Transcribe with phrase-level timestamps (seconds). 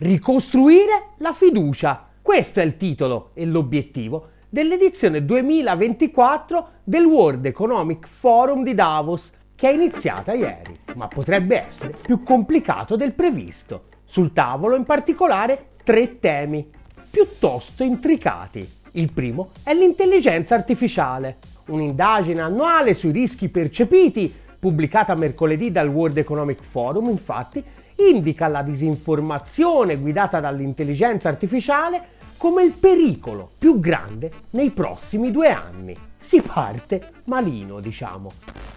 [0.00, 2.06] Ricostruire la fiducia.
[2.22, 9.68] Questo è il titolo e l'obiettivo dell'edizione 2024 del World Economic Forum di Davos, che
[9.68, 13.86] è iniziata ieri, ma potrebbe essere più complicato del previsto.
[14.04, 16.70] Sul tavolo in particolare tre temi
[17.10, 18.64] piuttosto intricati.
[18.92, 26.62] Il primo è l'intelligenza artificiale, un'indagine annuale sui rischi percepiti, pubblicata mercoledì dal World Economic
[26.62, 27.64] Forum, infatti,
[27.98, 35.94] indica la disinformazione guidata dall'intelligenza artificiale come il pericolo più grande nei prossimi due anni.
[36.18, 38.30] Si parte malino, diciamo.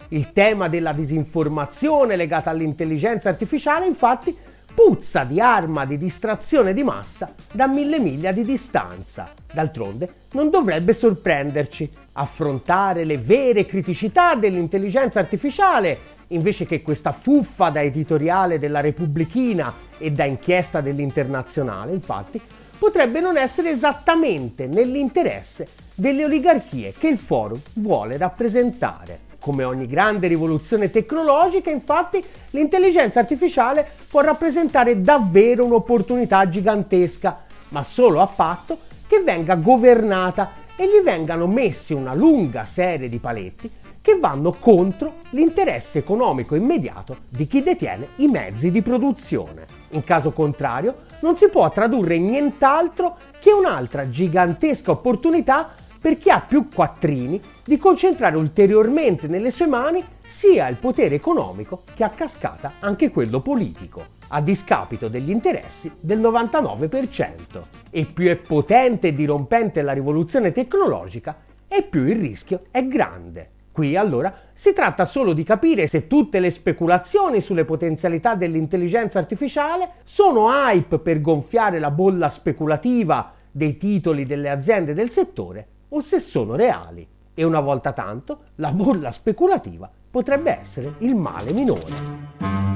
[0.09, 4.35] Il tema della disinformazione legata all'intelligenza artificiale, infatti,
[4.73, 9.29] puzza di arma di distrazione di massa da mille miglia di distanza.
[9.51, 17.81] D'altronde non dovrebbe sorprenderci affrontare le vere criticità dell'intelligenza artificiale invece che questa fuffa da
[17.81, 22.41] editoriale della Repubblichina e da inchiesta dell'Internazionale, infatti,
[22.77, 29.29] potrebbe non essere esattamente nell'interesse delle oligarchie che il forum vuole rappresentare.
[29.39, 38.21] Come ogni grande rivoluzione tecnologica, infatti, l'intelligenza artificiale può rappresentare davvero un'opportunità gigantesca, ma solo
[38.21, 43.69] a patto che venga governata e gli vengano messi una lunga serie di paletti
[44.01, 49.65] che vanno contro l'interesse economico immediato di chi detiene i mezzi di produzione.
[49.91, 56.31] In caso contrario, non si può tradurre in nient'altro che un'altra gigantesca opportunità per chi
[56.31, 62.09] ha più quattrini di concentrare ulteriormente nelle sue mani sia il potere economico che a
[62.09, 67.61] cascata anche quello politico, a discapito degli interessi del 99%.
[67.91, 73.60] E più è potente e dirompente la rivoluzione tecnologica, e più il rischio è grande.
[73.71, 79.93] Qui allora si tratta solo di capire se tutte le speculazioni sulle potenzialità dell'intelligenza artificiale
[80.03, 86.19] sono hype per gonfiare la bolla speculativa dei titoli delle aziende del settore o se
[86.19, 87.07] sono reali.
[87.33, 92.70] E una volta tanto la bolla speculativa potrebbe essere il male minore.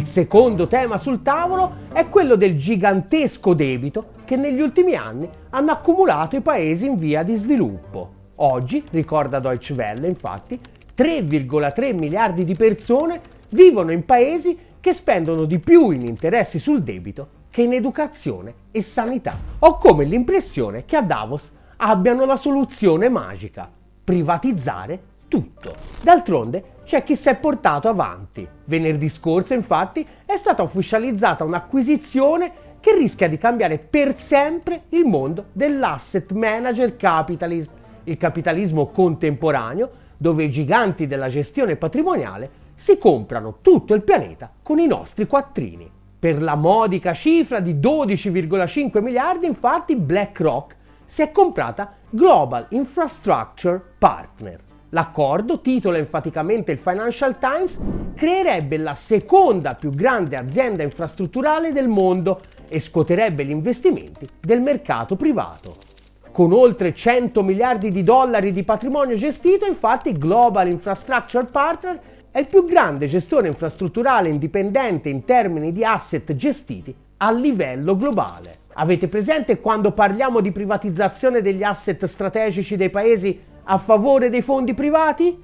[0.00, 5.72] Il secondo tema sul tavolo è quello del gigantesco debito che negli ultimi anni hanno
[5.72, 8.12] accumulato i paesi in via di sviluppo.
[8.36, 10.58] Oggi, ricorda Deutsche Welle, infatti,
[10.96, 17.28] 3,3 miliardi di persone vivono in paesi che spendono di più in interessi sul debito
[17.50, 19.36] che in educazione e sanità.
[19.58, 21.42] Ho come l'impressione che a Davos
[21.76, 23.70] abbiano la soluzione magica,
[24.02, 25.74] privatizzare tutto.
[26.00, 28.44] D'altronde c'è chi si è portato avanti.
[28.64, 35.50] Venerdì scorso, infatti, è stata ufficializzata un'acquisizione che rischia di cambiare per sempre il mondo
[35.52, 37.70] dell'asset manager capitalism,
[38.02, 44.80] il capitalismo contemporaneo, dove i giganti della gestione patrimoniale si comprano tutto il pianeta con
[44.80, 45.88] i nostri quattrini.
[46.18, 50.74] Per la modica cifra di 12,5 miliardi, infatti, BlackRock
[51.04, 54.69] si è comprata Global Infrastructure Partner.
[54.90, 57.78] L'accordo, titola enfaticamente il Financial Times,
[58.14, 65.14] creerebbe la seconda più grande azienda infrastrutturale del mondo e scuoterebbe gli investimenti del mercato
[65.14, 65.74] privato.
[66.32, 72.00] Con oltre 100 miliardi di dollari di patrimonio gestito, infatti, Global Infrastructure Partner
[72.32, 78.54] è il più grande gestore infrastrutturale indipendente in termini di asset gestiti a livello globale.
[78.74, 84.74] Avete presente quando parliamo di privatizzazione degli asset strategici dei paesi a favore dei fondi
[84.74, 85.40] privati?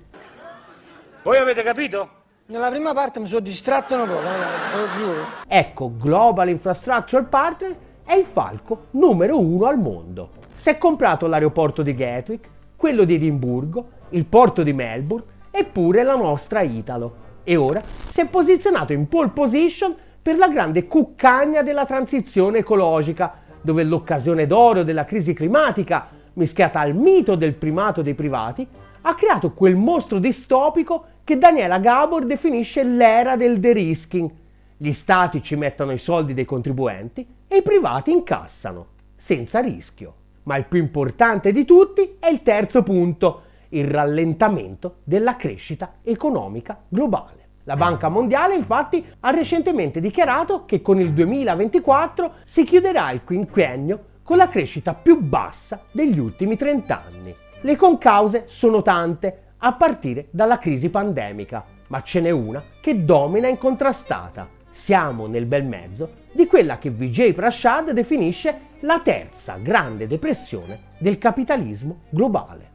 [1.22, 2.08] Voi avete capito?
[2.46, 5.24] Nella prima parte mi sono distratto un po', eh, lo giuro.
[5.46, 10.30] Ecco, Global Infrastructure Partner è il falco numero uno al mondo.
[10.56, 16.02] Si è comprato l'aeroporto di Gatwick, quello di Edimburgo, il porto di Melbourne e pure
[16.02, 17.24] la nostra Italo.
[17.44, 23.34] E ora si è posizionato in pole position per la grande cuccagna della transizione ecologica,
[23.60, 28.66] dove l'occasione d'oro della crisi climatica mischiata al mito del primato dei privati,
[29.02, 34.30] ha creato quel mostro distopico che Daniela Gabor definisce l'era del de-risking.
[34.76, 40.14] Gli stati ci mettono i soldi dei contribuenti e i privati incassano, senza rischio.
[40.44, 46.80] Ma il più importante di tutti è il terzo punto, il rallentamento della crescita economica
[46.88, 47.44] globale.
[47.64, 54.04] La Banca Mondiale infatti ha recentemente dichiarato che con il 2024 si chiuderà il quinquennio
[54.26, 57.32] con la crescita più bassa degli ultimi 30 anni.
[57.60, 63.46] Le concause sono tante, a partire dalla crisi pandemica, ma ce n'è una che domina
[63.46, 64.48] incontrastata.
[64.68, 71.18] Siamo nel bel mezzo di quella che Vijay Prashad definisce la terza grande depressione del
[71.18, 72.70] capitalismo globale.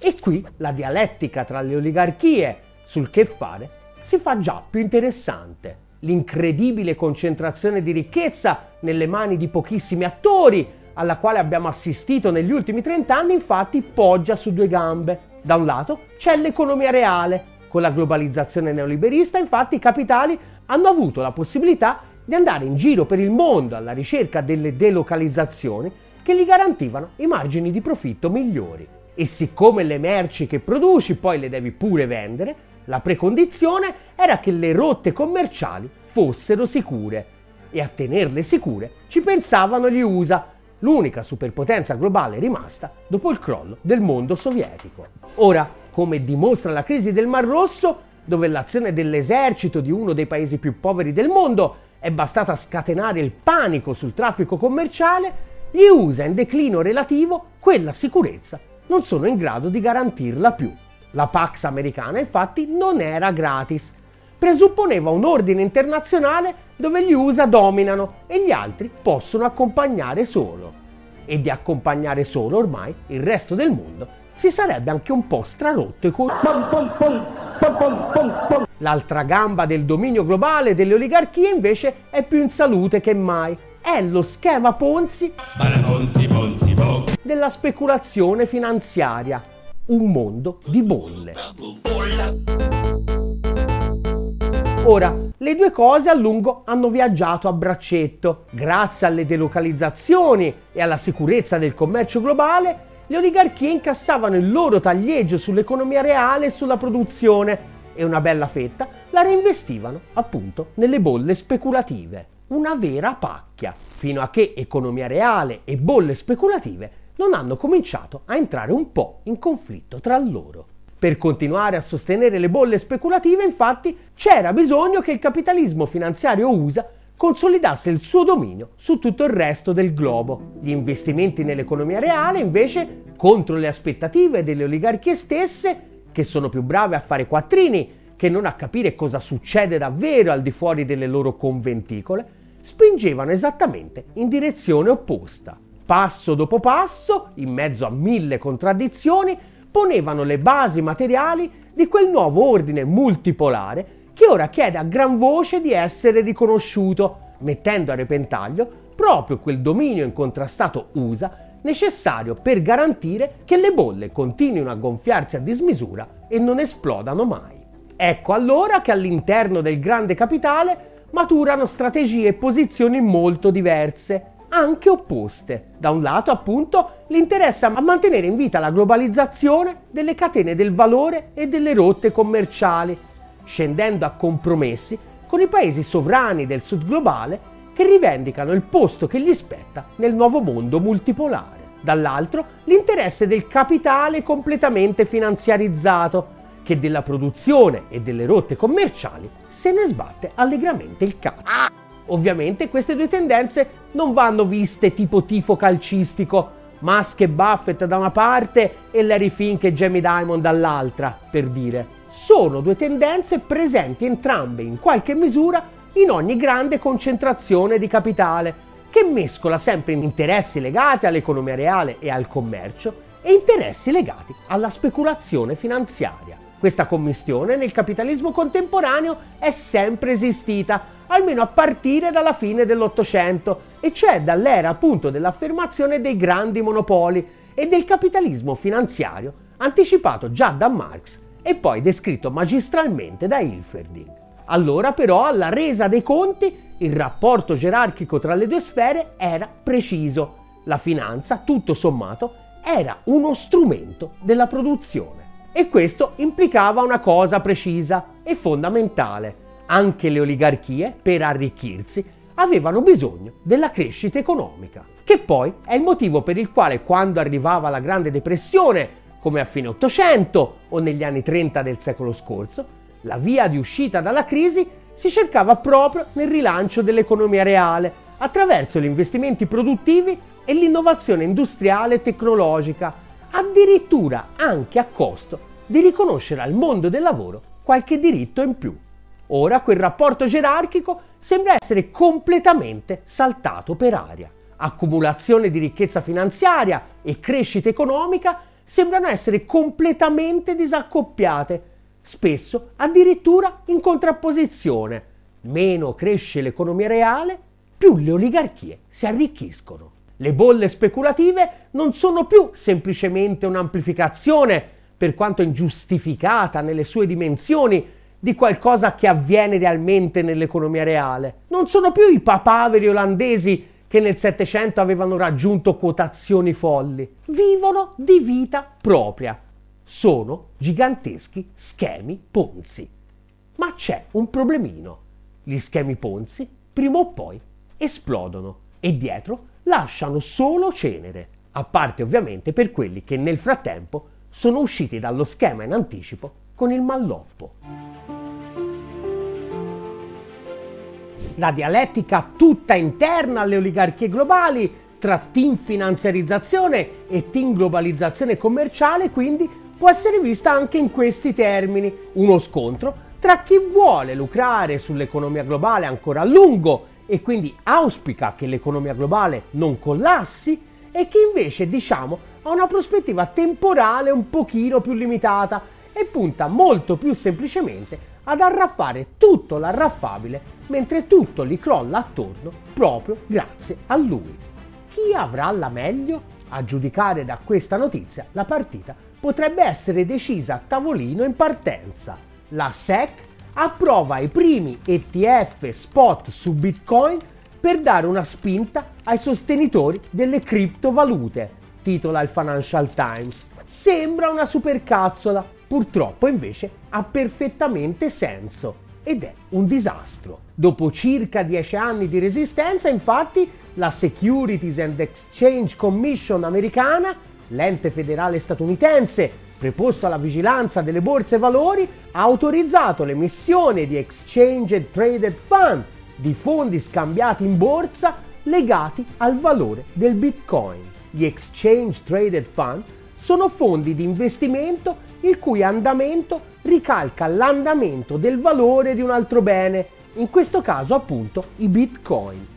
[0.00, 3.68] E qui la dialettica tra le oligarchie sul che fare
[4.00, 5.82] si fa già più interessante.
[6.00, 12.82] L'incredibile concentrazione di ricchezza nelle mani di pochissimi attori, alla quale abbiamo assistito negli ultimi
[12.82, 15.32] 30 anni, infatti poggia su due gambe.
[15.42, 17.52] Da un lato c'è l'economia reale.
[17.68, 23.04] Con la globalizzazione neoliberista, infatti, i capitali hanno avuto la possibilità di andare in giro
[23.04, 25.92] per il mondo alla ricerca delle delocalizzazioni
[26.22, 28.88] che gli garantivano i margini di profitto migliori.
[29.14, 32.56] E siccome le merci che produci poi le devi pure vendere,
[32.86, 37.26] la precondizione era che le rotte commerciali fossero sicure.
[37.70, 40.53] E a tenerle sicure ci pensavano gli USA,
[40.84, 45.06] l'unica superpotenza globale rimasta dopo il crollo del mondo sovietico.
[45.36, 50.58] Ora, come dimostra la crisi del Mar Rosso, dove l'azione dell'esercito di uno dei paesi
[50.58, 56.34] più poveri del mondo è bastata scatenare il panico sul traffico commerciale, gli USA in
[56.34, 60.70] declino relativo quella sicurezza non sono in grado di garantirla più.
[61.12, 63.94] La Pax americana infatti non era gratis,
[64.44, 70.82] presupponeva un ordine internazionale dove gli USA dominano e gli altri possono accompagnare solo.
[71.24, 76.08] E di accompagnare solo ormai il resto del mondo si sarebbe anche un po' strarotto
[76.08, 76.30] e con...
[78.78, 83.56] L'altra gamba del dominio globale delle oligarchie invece è più in salute che mai.
[83.80, 85.32] È lo schema Ponzi
[87.22, 89.42] della speculazione finanziaria.
[89.86, 91.32] Un mondo di bolle.
[94.86, 98.44] Ora, le due cose a lungo hanno viaggiato a braccetto.
[98.50, 105.38] Grazie alle delocalizzazioni e alla sicurezza del commercio globale, le oligarchie incassavano il loro taglieggio
[105.38, 112.26] sull'economia reale e sulla produzione e una bella fetta la reinvestivano appunto nelle bolle speculative.
[112.48, 118.36] Una vera pacchia, fino a che economia reale e bolle speculative non hanno cominciato a
[118.36, 120.66] entrare un po' in conflitto tra loro.
[121.04, 126.88] Per continuare a sostenere le bolle speculative, infatti, c'era bisogno che il capitalismo finanziario USA
[127.14, 130.52] consolidasse il suo dominio su tutto il resto del globo.
[130.62, 135.76] Gli investimenti nell'economia reale, invece, contro le aspettative delle oligarchie stesse,
[136.10, 140.40] che sono più brave a fare quattrini che non a capire cosa succede davvero al
[140.40, 142.26] di fuori delle loro conventicole,
[142.62, 145.54] spingevano esattamente in direzione opposta.
[145.84, 149.36] Passo dopo passo, in mezzo a mille contraddizioni,
[149.74, 155.60] ponevano le basi materiali di quel nuovo ordine multipolare che ora chiede a gran voce
[155.60, 163.56] di essere riconosciuto, mettendo a repentaglio proprio quel dominio incontrastato USA necessario per garantire che
[163.56, 167.60] le bolle continuino a gonfiarsi a dismisura e non esplodano mai.
[167.96, 175.70] Ecco allora che all'interno del grande capitale maturano strategie e posizioni molto diverse, anche opposte.
[175.76, 181.30] Da un lato, appunto, l'interesse a mantenere in vita la globalizzazione delle catene del valore
[181.34, 182.96] e delle rotte commerciali,
[183.44, 184.96] scendendo a compromessi
[185.26, 190.14] con i paesi sovrani del sud globale che rivendicano il posto che gli spetta nel
[190.14, 191.62] nuovo mondo multipolare.
[191.80, 199.86] Dall'altro, l'interesse del capitale completamente finanziarizzato, che della produzione e delle rotte commerciali se ne
[199.86, 201.42] sbatte allegramente il capo.
[202.06, 208.10] Ovviamente queste due tendenze non vanno viste tipo tifo calcistico, Musk e Buffett da una
[208.10, 212.02] parte e Larry Fink e Jamie Dimon dall'altra, per dire.
[212.10, 215.62] Sono due tendenze presenti entrambe in qualche misura
[215.94, 222.28] in ogni grande concentrazione di capitale, che mescola sempre interessi legati all'economia reale e al
[222.28, 226.43] commercio e interessi legati alla speculazione finanziaria.
[226.64, 233.92] Questa commistione nel capitalismo contemporaneo è sempre esistita, almeno a partire dalla fine dell'Ottocento, e
[233.92, 241.20] cioè dall'era appunto dell'affermazione dei grandi monopoli e del capitalismo finanziario, anticipato già da Marx
[241.42, 244.10] e poi descritto magistralmente da Hilferding.
[244.46, 250.36] Allora però alla resa dei conti il rapporto gerarchico tra le due sfere era preciso.
[250.64, 252.32] La finanza, tutto sommato,
[252.64, 255.23] era uno strumento della produzione.
[255.56, 259.36] E questo implicava una cosa precisa e fondamentale.
[259.66, 266.22] Anche le oligarchie, per arricchirsi, avevano bisogno della crescita economica, che poi è il motivo
[266.22, 268.88] per il quale quando arrivava la Grande Depressione,
[269.20, 272.66] come a fine Ottocento o negli anni 30 del secolo scorso,
[273.02, 278.86] la via di uscita dalla crisi si cercava proprio nel rilancio dell'economia reale, attraverso gli
[278.86, 283.03] investimenti produttivi e l'innovazione industriale e tecnologica,
[283.36, 288.76] addirittura anche a costo di riconoscere al mondo del lavoro qualche diritto in più.
[289.28, 294.30] Ora quel rapporto gerarchico sembra essere completamente saltato per aria.
[294.56, 301.72] Accumulazione di ricchezza finanziaria e crescita economica sembrano essere completamente disaccoppiate
[302.02, 305.12] spesso addirittura in contrapposizione.
[305.42, 307.38] Meno cresce l'economia reale,
[307.76, 309.90] più le oligarchie si arricchiscono.
[310.16, 314.62] Le bolle speculative non sono più semplicemente un'amplificazione,
[314.96, 317.84] per quanto ingiustificata nelle sue dimensioni,
[318.18, 321.40] di qualcosa che avviene realmente nell'economia reale.
[321.48, 327.16] Non sono più i papaveri olandesi che nel Settecento avevano raggiunto quotazioni folli.
[327.26, 329.38] Vivono di vita propria.
[329.82, 332.88] Sono giganteschi schemi ponzi.
[333.56, 334.98] Ma c'è un problemino.
[335.42, 337.38] Gli schemi ponzi, prima o poi,
[337.76, 344.58] esplodono e dietro lasciano solo cenere, a parte ovviamente per quelli che nel frattempo sono
[344.58, 347.52] usciti dallo schema in anticipo con il malloppo.
[351.36, 359.50] La dialettica tutta interna alle oligarchie globali tra team finanziarizzazione e team globalizzazione commerciale quindi
[359.76, 365.86] può essere vista anche in questi termini, uno scontro tra chi vuole lucrare sull'economia globale
[365.86, 372.18] ancora a lungo e quindi auspica che l'economia globale non collassi e chi invece, diciamo,
[372.42, 379.14] ha una prospettiva temporale un pochino più limitata e punta molto più semplicemente ad arraffare
[379.18, 384.36] tutto l'arraffabile mentre tutto gli crolla attorno proprio grazie a lui.
[384.88, 386.32] Chi avrà la meglio?
[386.48, 392.16] A giudicare da questa notizia, la partita potrebbe essere decisa a tavolino in partenza.
[392.48, 393.10] La SEC
[393.54, 397.18] approva i primi ETF spot su Bitcoin
[397.60, 401.50] per dare una spinta ai sostenitori delle criptovalute,
[401.82, 403.46] titola il Financial Times.
[403.64, 410.40] Sembra una supercazzola, purtroppo invece ha perfettamente senso ed è un disastro.
[410.54, 417.16] Dopo circa dieci anni di resistenza, infatti, la Securities and Exchange Commission americana,
[417.48, 425.34] l'ente federale statunitense preposto alla vigilanza delle borse valori, ha autorizzato l'emissione di Exchange Traded
[425.46, 425.82] Fund,
[426.16, 430.82] di fondi scambiati in borsa legati al valore del Bitcoin.
[431.08, 432.82] Gli Exchange Traded Fund
[433.16, 439.86] sono fondi di investimento il cui andamento ricalca l'andamento del valore di un altro bene,
[440.16, 442.53] in questo caso appunto i bitcoin.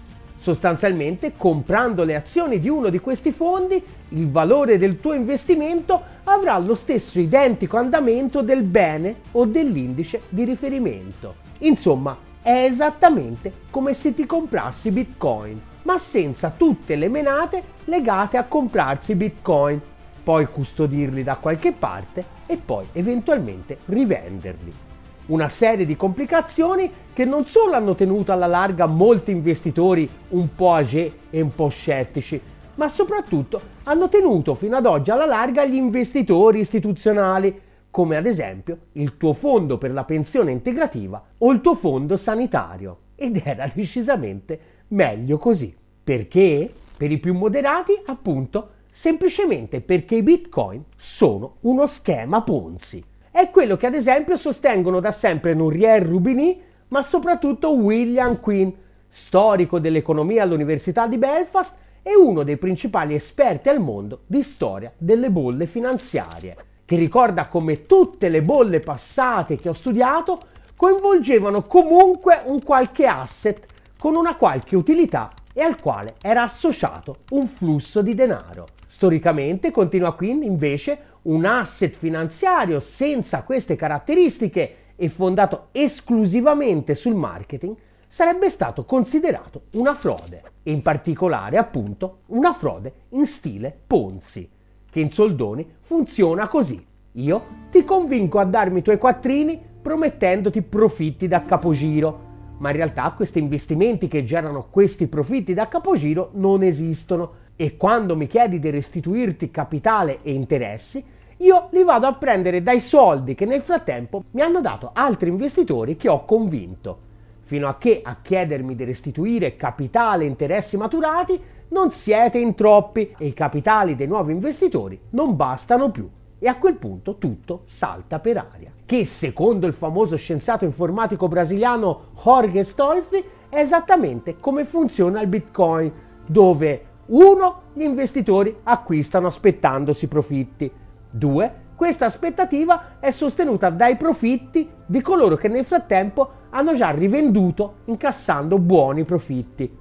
[0.48, 6.58] Sostanzialmente, comprando le azioni di uno di questi fondi, il valore del tuo investimento avrà
[6.58, 11.36] lo stesso identico andamento del bene o dell'indice di riferimento.
[11.60, 18.46] Insomma, è esattamente come se ti comprassi bitcoin, ma senza tutte le menate legate a
[18.46, 19.82] comprarsi bitcoin,
[20.24, 24.87] poi custodirli da qualche parte e poi eventualmente rivenderli
[25.28, 30.74] una serie di complicazioni che non solo hanno tenuto alla larga molti investitori un po'
[30.74, 32.40] age e un po' scettici,
[32.76, 38.78] ma soprattutto hanno tenuto fino ad oggi alla larga gli investitori istituzionali, come ad esempio
[38.94, 43.00] il tuo fondo per la pensione integrativa o il tuo fondo sanitario.
[43.16, 45.76] Ed era decisamente meglio così.
[46.04, 46.72] Perché?
[46.98, 53.04] Per i più moderati, appunto, semplicemente perché i bitcoin sono uno schema Ponzi
[53.38, 58.72] è quello che ad esempio sostengono da sempre Nouriel Rubini, ma soprattutto William Quinn,
[59.08, 65.30] storico dell'economia all'Università di Belfast e uno dei principali esperti al mondo di storia delle
[65.30, 70.42] bolle finanziarie, che ricorda come tutte le bolle passate che ho studiato
[70.76, 73.68] coinvolgevano comunque un qualche asset
[74.00, 78.77] con una qualche utilità e al quale era associato un flusso di denaro.
[78.88, 87.76] Storicamente, continua quindi invece, un asset finanziario senza queste caratteristiche e fondato esclusivamente sul marketing
[88.08, 94.50] sarebbe stato considerato una frode, e in particolare appunto una frode in stile Ponzi,
[94.90, 96.84] che in soldoni funziona così.
[97.14, 102.26] Io ti convinco a darmi i tuoi quattrini promettendoti profitti da capogiro,
[102.60, 108.16] ma in realtà questi investimenti che generano questi profitti da capogiro non esistono e quando
[108.16, 111.04] mi chiedi di restituirti capitale e interessi,
[111.38, 115.98] io li vado a prendere dai soldi che nel frattempo mi hanno dato altri investitori
[115.98, 117.06] che ho convinto.
[117.42, 123.14] Fino a che a chiedermi di restituire capitale e interessi maturati non siete in troppi
[123.18, 126.08] e i capitali dei nuovi investitori non bastano più.
[126.40, 128.72] E a quel punto tutto salta per aria.
[128.86, 135.92] Che secondo il famoso scienziato informatico brasiliano Jorge Stolfi è esattamente come funziona il Bitcoin,
[136.28, 137.62] dove 1.
[137.74, 140.70] Gli investitori acquistano aspettandosi profitti.
[141.10, 141.66] 2.
[141.76, 148.60] Questa aspettativa è sostenuta dai profitti di coloro che nel frattempo hanno già rivenduto incassando
[148.60, 149.72] buoni profitti.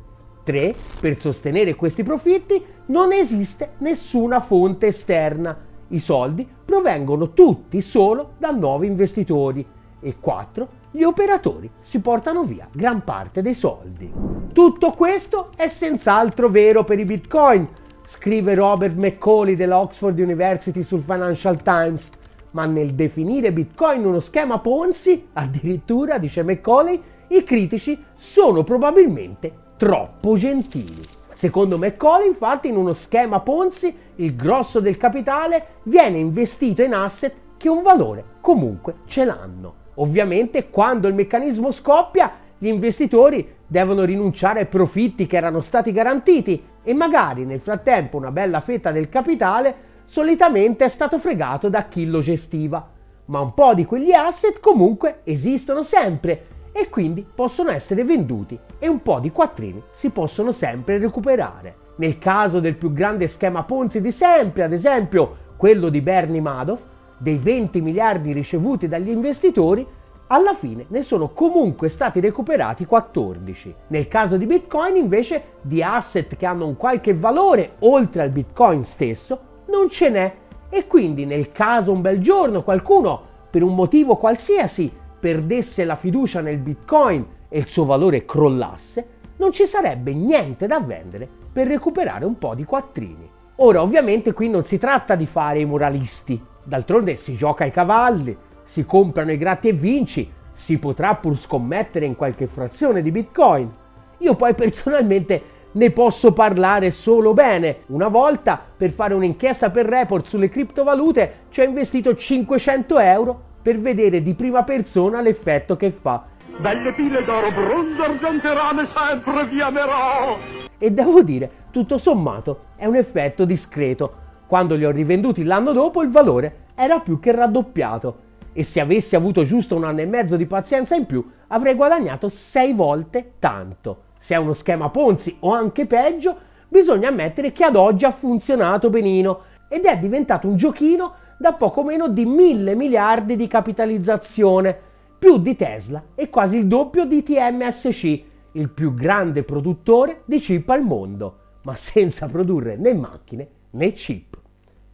[0.45, 0.75] 3.
[1.01, 5.57] Per sostenere questi profitti non esiste nessuna fonte esterna
[5.89, 9.67] I soldi provengono tutti solo da nuovi investitori
[10.01, 10.69] e 4.
[10.97, 14.11] Gli operatori si portano via gran parte dei soldi.
[14.51, 17.69] Tutto questo è senz'altro vero per i bitcoin,
[18.07, 22.09] scrive Robert McCauley della Oxford University sul Financial Times,
[22.53, 30.39] ma nel definire bitcoin uno schema Ponzi, addirittura, dice McCauley, i critici sono probabilmente troppo
[30.39, 31.07] gentili.
[31.35, 37.35] Secondo McCauley, infatti, in uno schema Ponzi il grosso del capitale viene investito in asset
[37.59, 39.85] che un valore comunque ce l'hanno.
[39.97, 46.63] Ovviamente, quando il meccanismo scoppia, gli investitori devono rinunciare ai profitti che erano stati garantiti
[46.83, 49.75] e magari nel frattempo una bella fetta del capitale
[50.05, 52.89] solitamente è stato fregato da chi lo gestiva.
[53.27, 58.87] Ma un po' di quegli asset comunque esistono sempre e quindi possono essere venduti e
[58.87, 61.85] un po' di quattrini si possono sempre recuperare.
[61.97, 66.85] Nel caso del più grande schema Ponzi di sempre, ad esempio quello di Bernie Madoff,
[67.19, 69.87] dei 20 miliardi ricevuti dagli investitori,
[70.29, 73.75] alla fine ne sono comunque stati recuperati 14.
[73.89, 78.85] Nel caso di Bitcoin invece di asset che hanno un qualche valore oltre al Bitcoin
[78.85, 80.35] stesso non ce n'è
[80.69, 86.41] e quindi nel caso un bel giorno qualcuno per un motivo qualsiasi perdesse la fiducia
[86.41, 92.25] nel Bitcoin e il suo valore crollasse, non ci sarebbe niente da vendere per recuperare
[92.25, 93.31] un po' di quattrini.
[93.57, 98.37] Ora, ovviamente qui non si tratta di fare i moralisti, d'altronde si gioca ai cavalli,
[98.65, 103.73] si comprano i gratti e vinci, si potrà pur scommettere in qualche frazione di Bitcoin.
[104.19, 107.83] Io poi personalmente ne posso parlare solo bene.
[107.89, 113.79] Una volta, per fare un'inchiesta per report sulle criptovalute, ci ho investito 500 euro per
[113.79, 116.25] vedere di prima persona l'effetto che fa.
[116.59, 120.39] Belle pile d'oro, bronzo, argenterame, sempre vi amerò!
[120.79, 124.25] E devo dire, tutto sommato, è un effetto discreto.
[124.47, 128.25] Quando li ho rivenduti l'anno dopo il valore era più che raddoppiato.
[128.53, 132.29] E se avessi avuto giusto un anno e mezzo di pazienza in più, avrei guadagnato
[132.29, 134.03] 6 volte tanto.
[134.19, 136.37] Se è uno schema Ponzi o anche peggio,
[136.69, 141.83] bisogna ammettere che ad oggi ha funzionato benino ed è diventato un giochino da poco
[141.85, 144.77] meno di mille miliardi di capitalizzazione,
[145.19, 150.69] più di Tesla e quasi il doppio di TMSC, il più grande produttore di chip
[150.71, 154.36] al mondo, ma senza produrre né macchine né chip.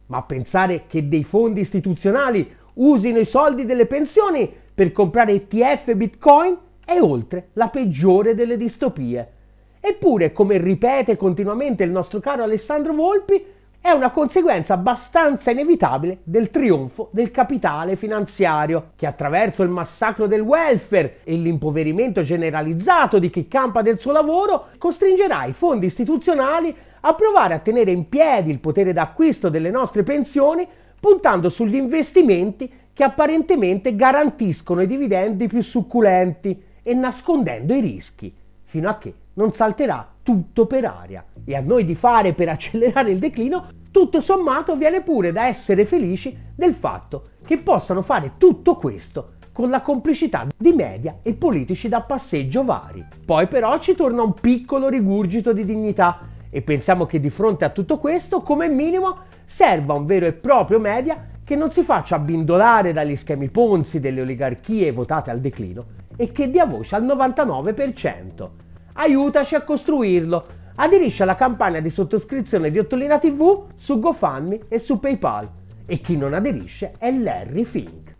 [0.07, 5.95] Ma pensare che dei fondi istituzionali usino i soldi delle pensioni per comprare ETF e
[5.95, 9.31] Bitcoin è oltre la peggiore delle distopie.
[9.79, 13.45] Eppure, come ripete continuamente il nostro caro Alessandro Volpi,
[13.81, 20.39] è una conseguenza abbastanza inevitabile del trionfo del capitale finanziario, che attraverso il massacro del
[20.39, 26.73] welfare e l'impoverimento generalizzato di chi campa del suo lavoro, costringerà i fondi istituzionali
[27.05, 30.67] a provare a tenere in piedi il potere d'acquisto delle nostre pensioni,
[30.99, 38.89] puntando sugli investimenti che apparentemente garantiscono i dividendi più succulenti e nascondendo i rischi, fino
[38.89, 41.25] a che non salterà tutto per aria.
[41.43, 45.85] E a noi di fare per accelerare il declino, tutto sommato viene pure da essere
[45.85, 51.89] felici del fatto che possano fare tutto questo con la complicità di media e politici
[51.89, 53.05] da passeggio vari.
[53.25, 57.71] Poi però ci torna un piccolo rigurgito di dignità e pensiamo che di fronte a
[57.71, 62.93] tutto questo, come minimo, serva un vero e proprio media che non si faccia abbindolare
[62.93, 65.85] dagli schemi ponzi delle oligarchie votate al declino
[66.15, 68.49] e che dia voce al 99%.
[68.93, 70.45] Aiutaci a costruirlo.
[70.75, 75.49] Aderisci alla campagna di sottoscrizione di Ottolina TV su GoFundMe e su PayPal.
[75.87, 78.12] E chi non aderisce è Larry Fink.